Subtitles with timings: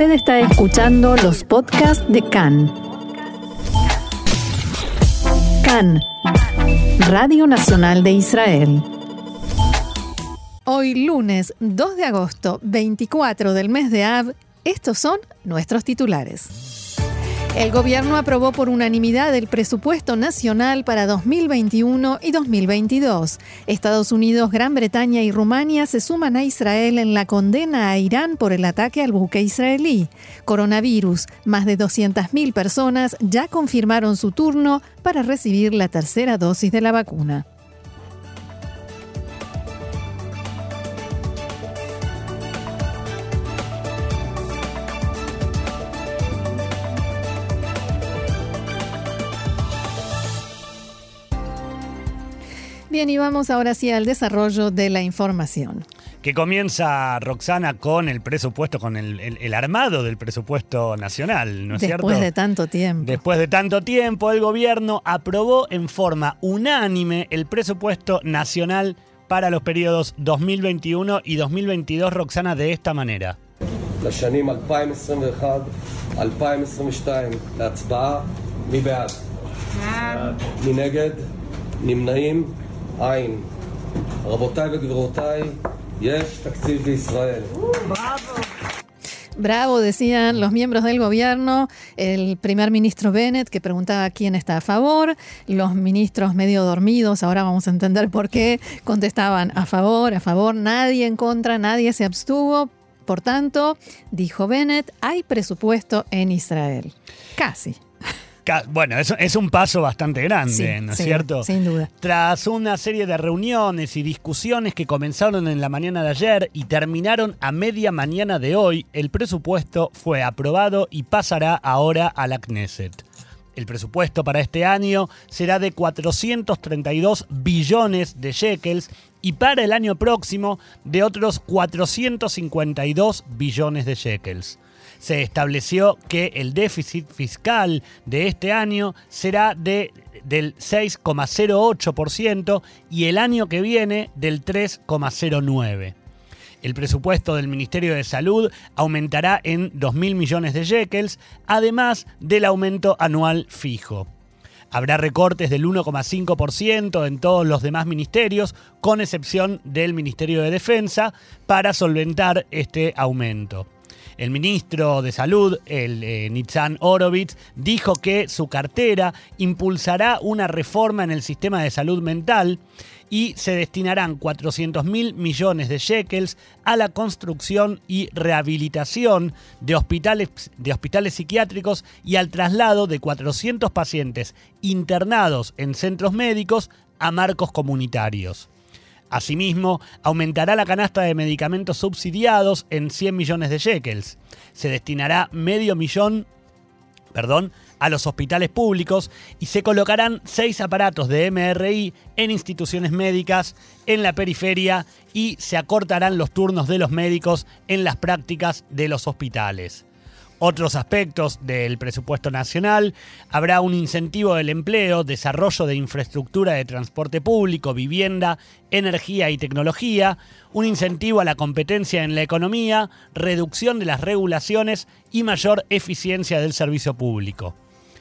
[0.00, 2.72] Usted está escuchando los podcasts de CAN.
[5.62, 6.00] CAN,
[7.00, 8.82] Radio Nacional de Israel.
[10.64, 14.32] Hoy lunes 2 de agosto, 24 del mes de Av,
[14.64, 16.79] estos son nuestros titulares.
[17.56, 23.38] El gobierno aprobó por unanimidad el presupuesto nacional para 2021 y 2022.
[23.66, 28.36] Estados Unidos, Gran Bretaña y Rumania se suman a Israel en la condena a Irán
[28.36, 30.08] por el ataque al buque israelí.
[30.44, 31.26] Coronavirus.
[31.44, 36.92] Más de 200.000 personas ya confirmaron su turno para recibir la tercera dosis de la
[36.92, 37.46] vacuna.
[53.00, 55.86] Bien, y vamos ahora sí al desarrollo de la información.
[56.20, 62.06] Que comienza Roxana con el presupuesto, con el, armado del presupuesto nacional, ¿no es cierto?
[62.06, 63.04] Después de tanto tiempo.
[63.06, 68.96] Después de tanto tiempo, el gobierno aprobó en forma unánime el presupuesto nacional
[69.28, 73.38] para los periodos 2021 y 2022, Roxana, de esta manera.
[89.38, 94.60] Bravo, decían los miembros del gobierno, el primer ministro Bennett que preguntaba quién está a
[94.60, 100.20] favor, los ministros medio dormidos, ahora vamos a entender por qué, contestaban a favor, a
[100.20, 102.68] favor, nadie en contra, nadie se abstuvo.
[103.06, 103.78] Por tanto,
[104.10, 106.92] dijo Bennett, hay presupuesto en Israel.
[107.34, 107.76] Casi.
[108.68, 111.44] Bueno, es, es un paso bastante grande, ¿no es cierto?
[111.44, 111.88] Sin duda.
[112.00, 116.64] Tras una serie de reuniones y discusiones que comenzaron en la mañana de ayer y
[116.64, 122.38] terminaron a media mañana de hoy, el presupuesto fue aprobado y pasará ahora a la
[122.38, 123.04] Knesset.
[123.56, 129.96] El presupuesto para este año será de 432 billones de shekels y para el año
[129.96, 134.58] próximo de otros 452 billones de shekels
[135.00, 139.92] se estableció que el déficit fiscal de este año será de,
[140.24, 145.94] del 6,08% y el año que viene del 3,09%.
[146.62, 152.96] El presupuesto del Ministerio de Salud aumentará en 2.000 millones de shekels, además del aumento
[152.98, 154.06] anual fijo.
[154.70, 161.14] Habrá recortes del 1,5% en todos los demás ministerios, con excepción del Ministerio de Defensa,
[161.46, 163.66] para solventar este aumento.
[164.20, 171.04] El ministro de Salud, el eh, Nitzan Orovitz, dijo que su cartera impulsará una reforma
[171.04, 172.58] en el sistema de salud mental
[173.08, 179.32] y se destinarán 400 mil millones de shekels a la construcción y rehabilitación
[179.62, 180.28] de hospitales,
[180.58, 187.52] de hospitales psiquiátricos y al traslado de 400 pacientes internados en centros médicos a marcos
[187.52, 188.50] comunitarios.
[189.10, 194.18] Asimismo, aumentará la canasta de medicamentos subsidiados en 100 millones de shekels.
[194.52, 196.26] Se destinará medio millón
[197.12, 199.10] perdón, a los hospitales públicos
[199.40, 203.56] y se colocarán seis aparatos de MRI en instituciones médicas
[203.86, 208.88] en la periferia y se acortarán los turnos de los médicos en las prácticas de
[208.88, 209.86] los hospitales
[210.40, 212.94] otros aspectos del presupuesto nacional.
[213.28, 218.38] Habrá un incentivo del empleo, desarrollo de infraestructura de transporte público, vivienda,
[218.72, 220.18] energía y tecnología,
[220.52, 226.40] un incentivo a la competencia en la economía, reducción de las regulaciones y mayor eficiencia
[226.40, 227.54] del servicio público.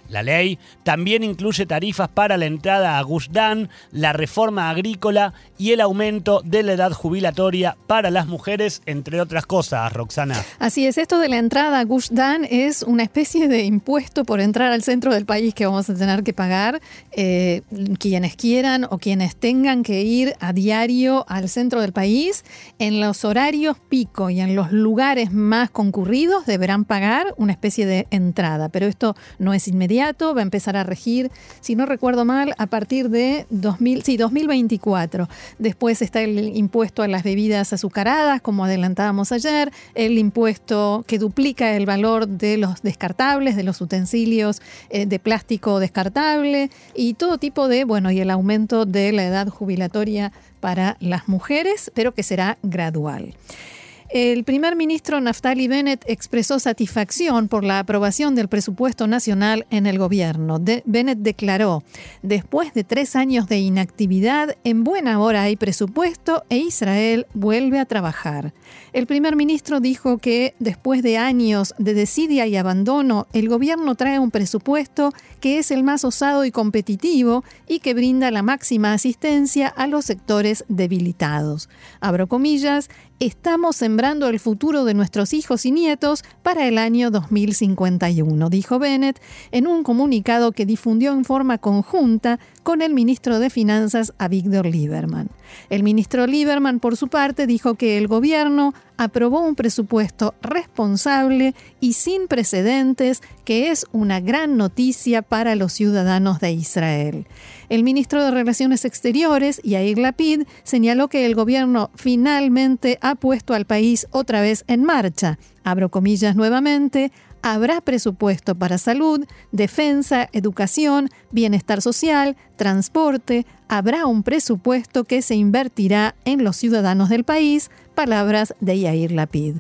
[0.09, 5.72] La ley también incluye tarifas para la entrada a Gush Dan, la reforma agrícola y
[5.72, 10.36] el aumento de la edad jubilatoria para las mujeres, entre otras cosas, Roxana.
[10.58, 14.40] Así es, esto de la entrada a Gush Dan es una especie de impuesto por
[14.40, 16.81] entrar al centro del país que vamos a tener que pagar
[17.12, 17.62] eh,
[18.00, 22.44] quienes quieran o quienes tengan que ir a diario al centro del país.
[22.80, 28.08] En los horarios pico y en los lugares más concurridos deberán pagar una especie de
[28.09, 31.31] entrada, pero esto no es inmediato va a empezar a regir,
[31.61, 35.28] si no recuerdo mal, a partir de 2000, sí, 2024.
[35.57, 41.75] Después está el impuesto a las bebidas azucaradas, como adelantábamos ayer, el impuesto que duplica
[41.75, 47.67] el valor de los descartables, de los utensilios eh, de plástico descartable y todo tipo
[47.67, 52.57] de, bueno, y el aumento de la edad jubilatoria para las mujeres, pero que será
[52.63, 53.34] gradual.
[54.11, 60.00] El primer ministro Naftali Bennett expresó satisfacción por la aprobación del presupuesto nacional en el
[60.00, 60.59] gobierno.
[60.85, 61.84] Bennett declaró,
[62.23, 67.85] después de tres años de inactividad, en buena hora hay presupuesto e Israel vuelve a
[67.85, 68.56] trabajar.
[68.94, 74.17] El primer ministro dijo que después de años de desidia y abandono, el gobierno trae
[74.17, 79.67] un presupuesto que es el más osado y competitivo y que brinda la máxima asistencia
[79.67, 81.70] a los sectores debilitados.
[82.02, 82.90] Abro comillas,
[83.20, 89.22] estamos sembrando el futuro de nuestros hijos y nietos para el año 2051, dijo Bennett
[89.52, 95.30] en un comunicado que difundió en forma conjunta con el ministro de Finanzas, Avigdor Lieberman.
[95.70, 101.94] El ministro Lieberman, por su parte, dijo que el gobierno aprobó un presupuesto responsable y
[101.94, 107.26] sin precedentes, que es una gran noticia para los ciudadanos de Israel.
[107.70, 113.66] El ministro de Relaciones Exteriores, Yair Lapid, señaló que el gobierno finalmente ha puesto al
[113.66, 115.38] país otra vez en marcha.
[115.64, 117.11] Abro comillas nuevamente,
[117.41, 126.16] habrá presupuesto para salud, defensa, educación, bienestar social, transporte, habrá un presupuesto que se invertirá
[126.26, 129.58] en los ciudadanos del país, palabras de Yair Lapid.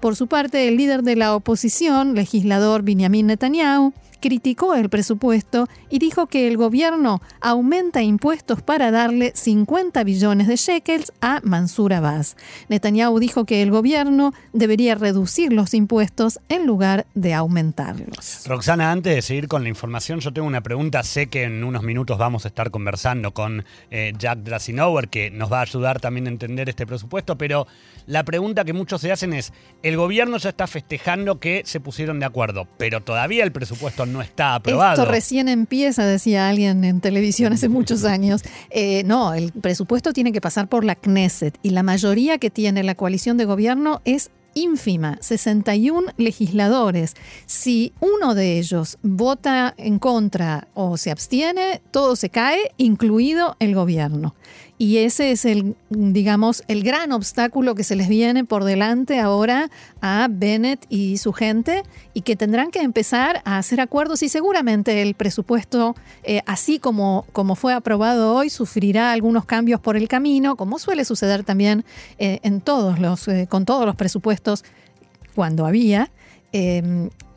[0.00, 5.98] Por su parte, el líder de la oposición, legislador Benjamin Netanyahu, criticó el presupuesto y
[5.98, 12.36] dijo que el gobierno aumenta impuestos para darle 50 billones de shekels a Mansur Abbas.
[12.68, 18.46] Netanyahu dijo que el gobierno debería reducir los impuestos en lugar de aumentarlos.
[18.46, 21.02] Roxana, antes de seguir con la información, yo tengo una pregunta.
[21.02, 23.49] Sé que en unos minutos vamos a estar conversando con
[23.90, 27.66] eh, Jack Drasinover, que nos va a ayudar también a entender este presupuesto, pero
[28.06, 29.52] la pregunta que muchos se hacen es,
[29.82, 34.22] el gobierno ya está festejando que se pusieron de acuerdo, pero todavía el presupuesto no
[34.22, 35.02] está aprobado.
[35.02, 38.42] Esto recién empieza, decía alguien en televisión hace muchos años.
[38.70, 42.82] Eh, no, el presupuesto tiene que pasar por la Knesset y la mayoría que tiene
[42.82, 47.14] la coalición de gobierno es ínfima, 61 legisladores.
[47.46, 53.74] Si uno de ellos vota en contra o se abstiene, todo se cae, incluido el
[53.74, 54.34] gobierno.
[54.80, 59.70] Y ese es el, digamos, el gran obstáculo que se les viene por delante ahora
[60.00, 61.82] a Bennett y su gente
[62.14, 67.26] y que tendrán que empezar a hacer acuerdos y seguramente el presupuesto, eh, así como,
[67.32, 71.84] como fue aprobado hoy, sufrirá algunos cambios por el camino, como suele suceder también
[72.18, 74.64] eh, en todos los, eh, con todos los presupuestos
[75.34, 76.10] cuando había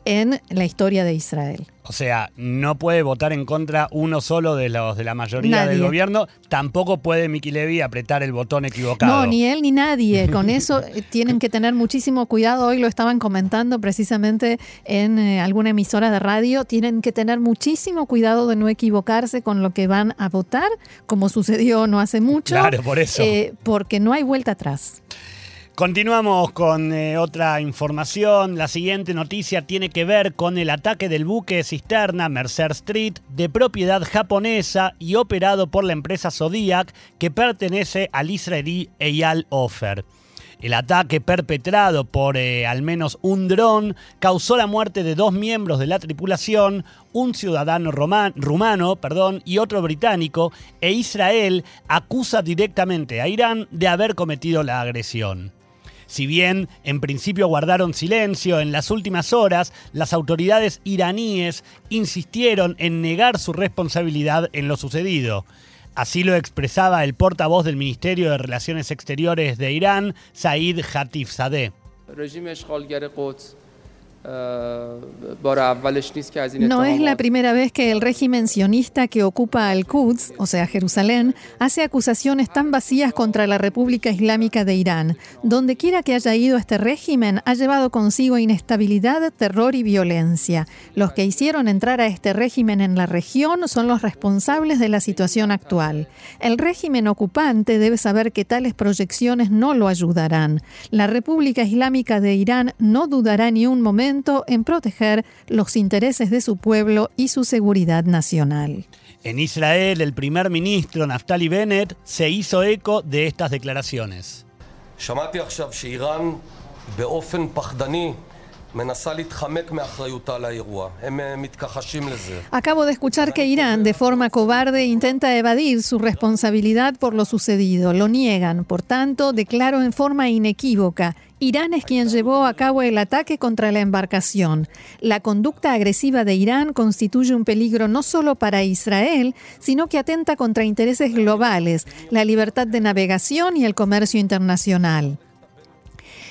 [0.04, 1.66] en la historia de Israel.
[1.86, 5.82] O sea, no puede votar en contra uno solo de los de la mayoría del
[5.82, 9.12] gobierno, tampoco puede Miki Levy apretar el botón equivocado.
[9.12, 10.30] No, ni él ni nadie.
[10.30, 12.68] Con eso eh, tienen que tener muchísimo cuidado.
[12.68, 16.64] Hoy lo estaban comentando precisamente en eh, alguna emisora de radio.
[16.64, 20.68] Tienen que tener muchísimo cuidado de no equivocarse con lo que van a votar,
[21.06, 22.54] como sucedió no hace mucho.
[22.54, 23.22] Claro, por eso.
[23.22, 25.02] Eh, porque no hay vuelta atrás.
[25.74, 28.56] Continuamos con eh, otra información.
[28.56, 33.48] La siguiente noticia tiene que ver con el ataque del buque cisterna Mercer Street de
[33.48, 40.04] propiedad japonesa y operado por la empresa Zodiac que pertenece al israelí Eyal Ofer.
[40.62, 45.80] El ataque perpetrado por eh, al menos un dron causó la muerte de dos miembros
[45.80, 53.26] de la tripulación, un ciudadano rumano perdón, y otro británico, e Israel acusa directamente a
[53.26, 55.52] Irán de haber cometido la agresión.
[56.06, 63.02] Si bien en principio guardaron silencio, en las últimas horas las autoridades iraníes insistieron en
[63.02, 65.44] negar su responsabilidad en lo sucedido.
[65.94, 71.72] Así lo expresaba el portavoz del Ministerio de Relaciones Exteriores de Irán, Said Hatifzadeh.
[76.60, 81.34] No es la primera vez que el régimen sionista que ocupa Al-Quds, o sea Jerusalén,
[81.58, 85.16] hace acusaciones tan vacías contra la República Islámica de Irán.
[85.42, 90.66] Donde quiera que haya ido este régimen, ha llevado consigo inestabilidad, terror y violencia.
[90.94, 95.00] Los que hicieron entrar a este régimen en la región son los responsables de la
[95.00, 96.08] situación actual.
[96.40, 100.62] El régimen ocupante debe saber que tales proyecciones no lo ayudarán.
[100.90, 106.40] La República Islámica de Irán no dudará ni un momento en proteger los intereses de
[106.40, 108.86] su pueblo y su seguridad nacional.
[109.22, 114.44] En Israel, el primer ministro Naftali Bennett se hizo eco de estas declaraciones.
[122.50, 127.92] Acabo de escuchar que Irán, de forma cobarde, intenta evadir su responsabilidad por lo sucedido.
[127.92, 128.64] Lo niegan.
[128.64, 131.14] Por tanto, declaro en forma inequívoca.
[131.40, 134.66] Irán es quien llevó a cabo el ataque contra la embarcación.
[135.00, 140.36] La conducta agresiva de Irán constituye un peligro no solo para Israel, sino que atenta
[140.36, 145.18] contra intereses globales, la libertad de navegación y el comercio internacional.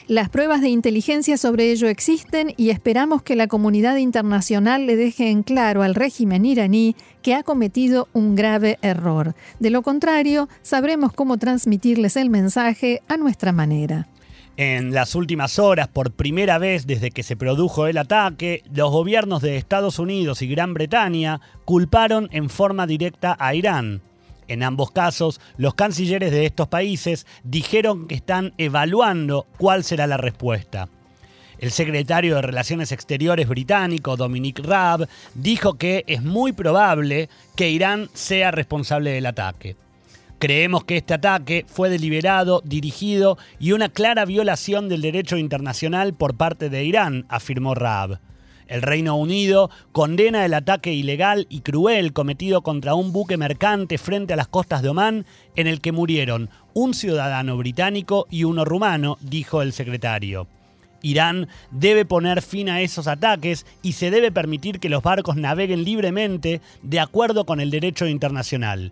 [0.08, 5.30] Las pruebas de inteligencia sobre ello existen y esperamos que la comunidad internacional le deje
[5.30, 9.34] en claro al régimen iraní que ha cometido un grave error.
[9.60, 14.10] De lo contrario, sabremos cómo transmitirles el mensaje a nuestra manera.
[14.58, 19.42] En las últimas horas, por primera vez desde que se produjo el ataque, los gobiernos
[19.42, 24.02] de Estados Unidos y Gran Bretaña culparon en forma directa a Irán.
[24.48, 30.18] En ambos casos, los cancilleres de estos países dijeron que están evaluando cuál será la
[30.18, 30.90] respuesta.
[31.60, 38.10] El secretario de Relaciones Exteriores británico, Dominic Raab, dijo que es muy probable que Irán
[38.14, 39.78] sea responsable del ataque.
[40.40, 46.36] Creemos que este ataque fue deliberado, dirigido y una clara violación del derecho internacional por
[46.36, 48.20] parte de Irán, afirmó Raab.
[48.74, 54.34] El Reino Unido condena el ataque ilegal y cruel cometido contra un buque mercante frente
[54.34, 59.20] a las costas de Omán, en el que murieron un ciudadano británico y uno rumano,
[59.22, 60.48] dijo el secretario.
[61.04, 65.84] Irán debe poner fin a esos ataques y se debe permitir que los barcos naveguen
[65.84, 68.92] libremente de acuerdo con el derecho internacional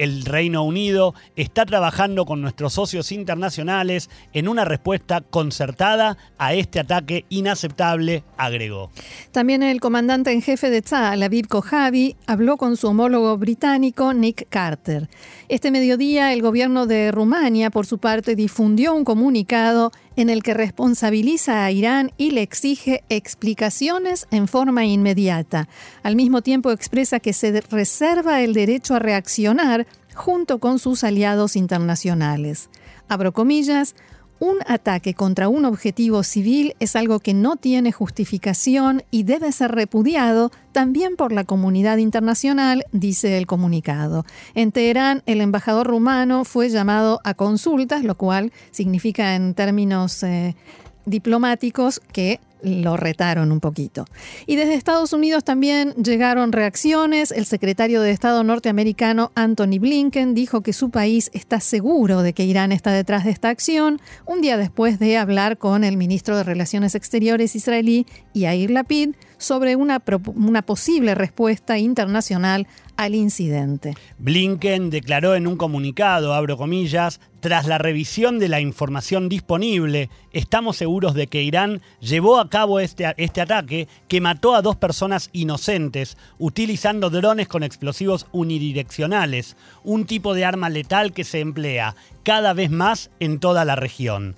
[0.00, 6.80] el Reino Unido está trabajando con nuestros socios internacionales en una respuesta concertada a este
[6.80, 8.90] ataque inaceptable, agregó.
[9.30, 14.48] También el comandante en jefe de Tzal, Aviv Kojavi, habló con su homólogo británico Nick
[14.48, 15.10] Carter.
[15.50, 20.54] Este mediodía, el gobierno de Rumania, por su parte, difundió un comunicado en el que
[20.54, 25.68] responsabiliza a Irán y le exige explicaciones en forma inmediata.
[26.02, 31.56] Al mismo tiempo expresa que se reserva el derecho a reaccionar junto con sus aliados
[31.56, 32.68] internacionales.
[33.08, 33.94] Abro comillas,
[34.40, 39.70] un ataque contra un objetivo civil es algo que no tiene justificación y debe ser
[39.70, 44.24] repudiado también por la comunidad internacional, dice el comunicado.
[44.54, 50.56] En Teherán, el embajador rumano fue llamado a consultas, lo cual significa en términos eh,
[51.04, 54.04] diplomáticos que lo retaron un poquito.
[54.46, 57.30] Y desde Estados Unidos también llegaron reacciones.
[57.30, 62.44] El secretario de Estado norteamericano Anthony Blinken dijo que su país está seguro de que
[62.44, 66.44] Irán está detrás de esta acción, un día después de hablar con el ministro de
[66.44, 70.02] Relaciones Exteriores israelí, Yair Lapid, sobre una,
[70.34, 72.66] una posible respuesta internacional
[73.00, 73.94] al incidente.
[74.18, 80.76] Blinken declaró en un comunicado, abro comillas, tras la revisión de la información disponible, estamos
[80.76, 85.30] seguros de que Irán llevó a cabo este, este ataque que mató a dos personas
[85.32, 92.52] inocentes utilizando drones con explosivos unidireccionales, un tipo de arma letal que se emplea cada
[92.52, 94.36] vez más en toda la región.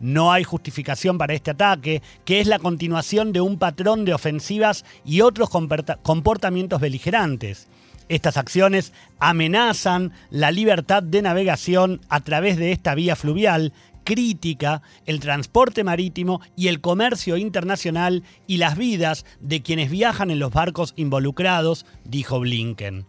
[0.00, 4.86] No hay justificación para este ataque, que es la continuación de un patrón de ofensivas
[5.04, 7.68] y otros comportamientos beligerantes.
[8.08, 13.72] Estas acciones amenazan la libertad de navegación a través de esta vía fluvial,
[14.04, 20.38] crítica, el transporte marítimo y el comercio internacional y las vidas de quienes viajan en
[20.38, 23.04] los barcos involucrados, dijo Blinken.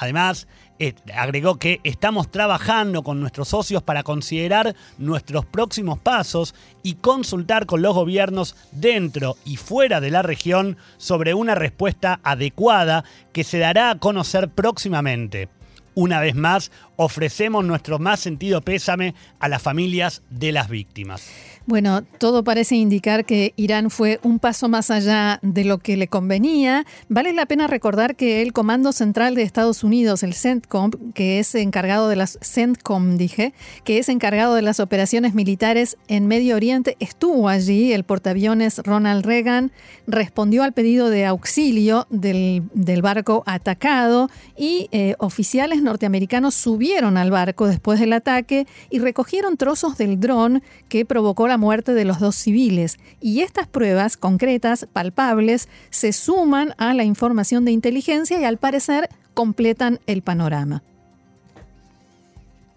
[0.00, 6.94] Además, eh, agregó que estamos trabajando con nuestros socios para considerar nuestros próximos pasos y
[6.94, 13.04] consultar con los gobiernos dentro y fuera de la región sobre una respuesta adecuada
[13.34, 15.50] que se dará a conocer próximamente.
[15.94, 21.28] Una vez más, ofrecemos nuestro más sentido pésame a las familias de las víctimas.
[21.70, 26.08] Bueno, todo parece indicar que Irán fue un paso más allá de lo que le
[26.08, 26.84] convenía.
[27.08, 31.54] Vale la pena recordar que el Comando Central de Estados Unidos, el CENTCOM, que es
[31.54, 36.96] encargado de las CENTCOM, dije, que es encargado de las operaciones militares en Medio Oriente,
[36.98, 37.92] estuvo allí.
[37.92, 39.70] El portaaviones Ronald Reagan
[40.08, 42.64] respondió al pedido de auxilio del,
[43.00, 49.96] barco atacado y eh, oficiales norteamericanos subieron al barco después del ataque y recogieron trozos
[49.96, 52.98] del dron que provocó la muerte de los dos civiles.
[53.20, 59.08] Y estas pruebas concretas, palpables, se suman a la información de inteligencia y al parecer
[59.34, 60.82] completan el panorama.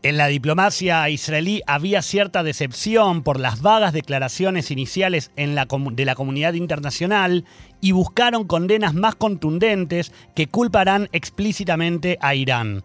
[0.03, 6.53] En la diplomacia israelí había cierta decepción por las vagas declaraciones iniciales de la comunidad
[6.55, 7.45] internacional
[7.79, 12.83] y buscaron condenas más contundentes que culparán explícitamente a Irán.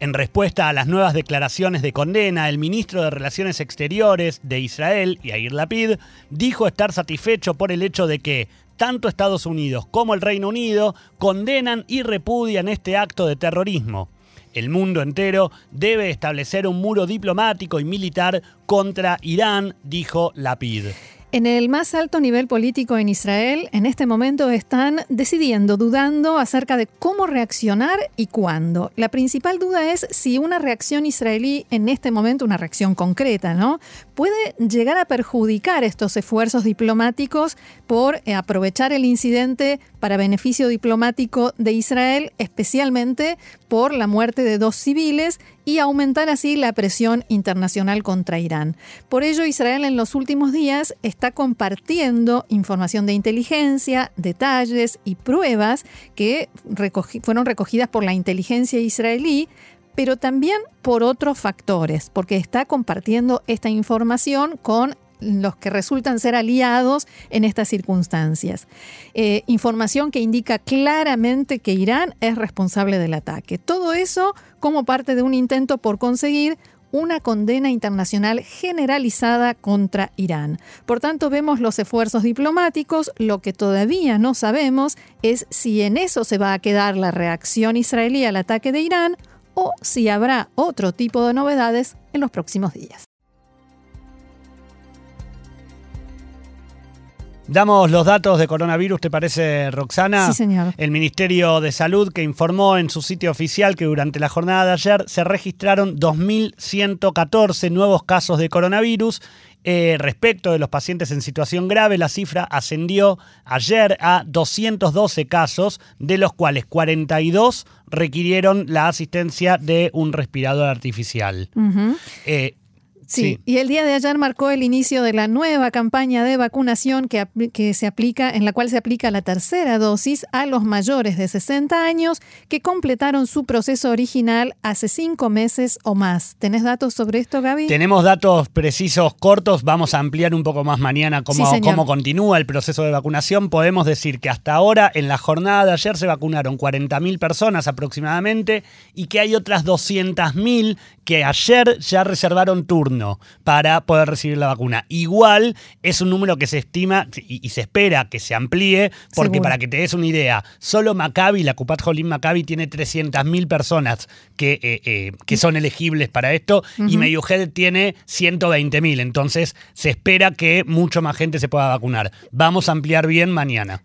[0.00, 5.18] En respuesta a las nuevas declaraciones de condena, el ministro de Relaciones Exteriores de Israel,
[5.24, 5.96] Yair Lapid,
[6.30, 10.94] dijo estar satisfecho por el hecho de que tanto Estados Unidos como el Reino Unido
[11.18, 14.08] condenan y repudian este acto de terrorismo.
[14.54, 20.86] El mundo entero debe establecer un muro diplomático y militar contra Irán, dijo Lapid.
[21.30, 26.78] En el más alto nivel político en Israel, en este momento están decidiendo, dudando acerca
[26.78, 28.92] de cómo reaccionar y cuándo.
[28.96, 33.78] La principal duda es si una reacción israelí en este momento, una reacción concreta, ¿no?
[34.14, 41.72] Puede llegar a perjudicar estos esfuerzos diplomáticos por aprovechar el incidente para beneficio diplomático de
[41.72, 43.38] Israel, especialmente
[43.68, 48.76] por la muerte de dos civiles y aumentar así la presión internacional contra Irán.
[49.08, 55.84] Por ello, Israel en los últimos días está compartiendo información de inteligencia, detalles y pruebas
[56.14, 56.48] que
[57.22, 59.48] fueron recogidas por la inteligencia israelí
[59.98, 66.34] pero también por otros factores, porque está compartiendo esta información con los que resultan ser
[66.34, 68.68] aliados en estas circunstancias.
[69.14, 73.58] Eh, información que indica claramente que Irán es responsable del ataque.
[73.58, 76.58] Todo eso como parte de un intento por conseguir
[76.90, 80.58] una condena internacional generalizada contra Irán.
[80.86, 83.12] Por tanto, vemos los esfuerzos diplomáticos.
[83.18, 87.76] Lo que todavía no sabemos es si en eso se va a quedar la reacción
[87.76, 89.16] israelí al ataque de Irán
[89.54, 93.07] o si habrá otro tipo de novedades en los próximos días.
[97.50, 100.26] Damos los datos de coronavirus, ¿te parece, Roxana?
[100.26, 100.74] Sí, señor.
[100.76, 104.72] El Ministerio de Salud que informó en su sitio oficial que durante la jornada de
[104.72, 109.22] ayer se registraron 2.114 nuevos casos de coronavirus.
[109.64, 115.80] Eh, respecto de los pacientes en situación grave, la cifra ascendió ayer a 212 casos,
[115.98, 121.48] de los cuales 42 requirieron la asistencia de un respirador artificial.
[123.08, 127.08] Sí, y el día de ayer marcó el inicio de la nueva campaña de vacunación
[127.08, 131.16] que, que, se aplica, en la cual se aplica la tercera dosis a los mayores
[131.16, 136.36] de 60 años que completaron su proceso original hace cinco meses o más.
[136.38, 137.66] ¿Tenés datos sobre esto, Gaby?
[137.66, 139.62] Tenemos datos precisos, cortos.
[139.62, 143.48] Vamos a ampliar un poco más mañana cómo, cómo continúa el proceso de vacunación.
[143.48, 148.64] Podemos decir que hasta ahora, en la jornada de ayer, se vacunaron 40.000 personas aproximadamente
[148.94, 152.97] y que hay otras 200.000 que ayer ya reservaron turno
[153.44, 154.84] para poder recibir la vacuna.
[154.88, 159.58] Igual es un número que se estima y, se espera que se amplíe, porque para
[159.58, 164.60] que te des una idea, solo Maccabi, la Cupat Jolín Maccabi, tiene 300.000 personas que,
[164.62, 169.00] eh, eh, que son elegibles para esto y Mediohead tiene 120.000.
[169.00, 172.12] Entonces se espera que mucho más gente se pueda vacunar.
[172.30, 173.82] Vamos a ampliar bien mañana.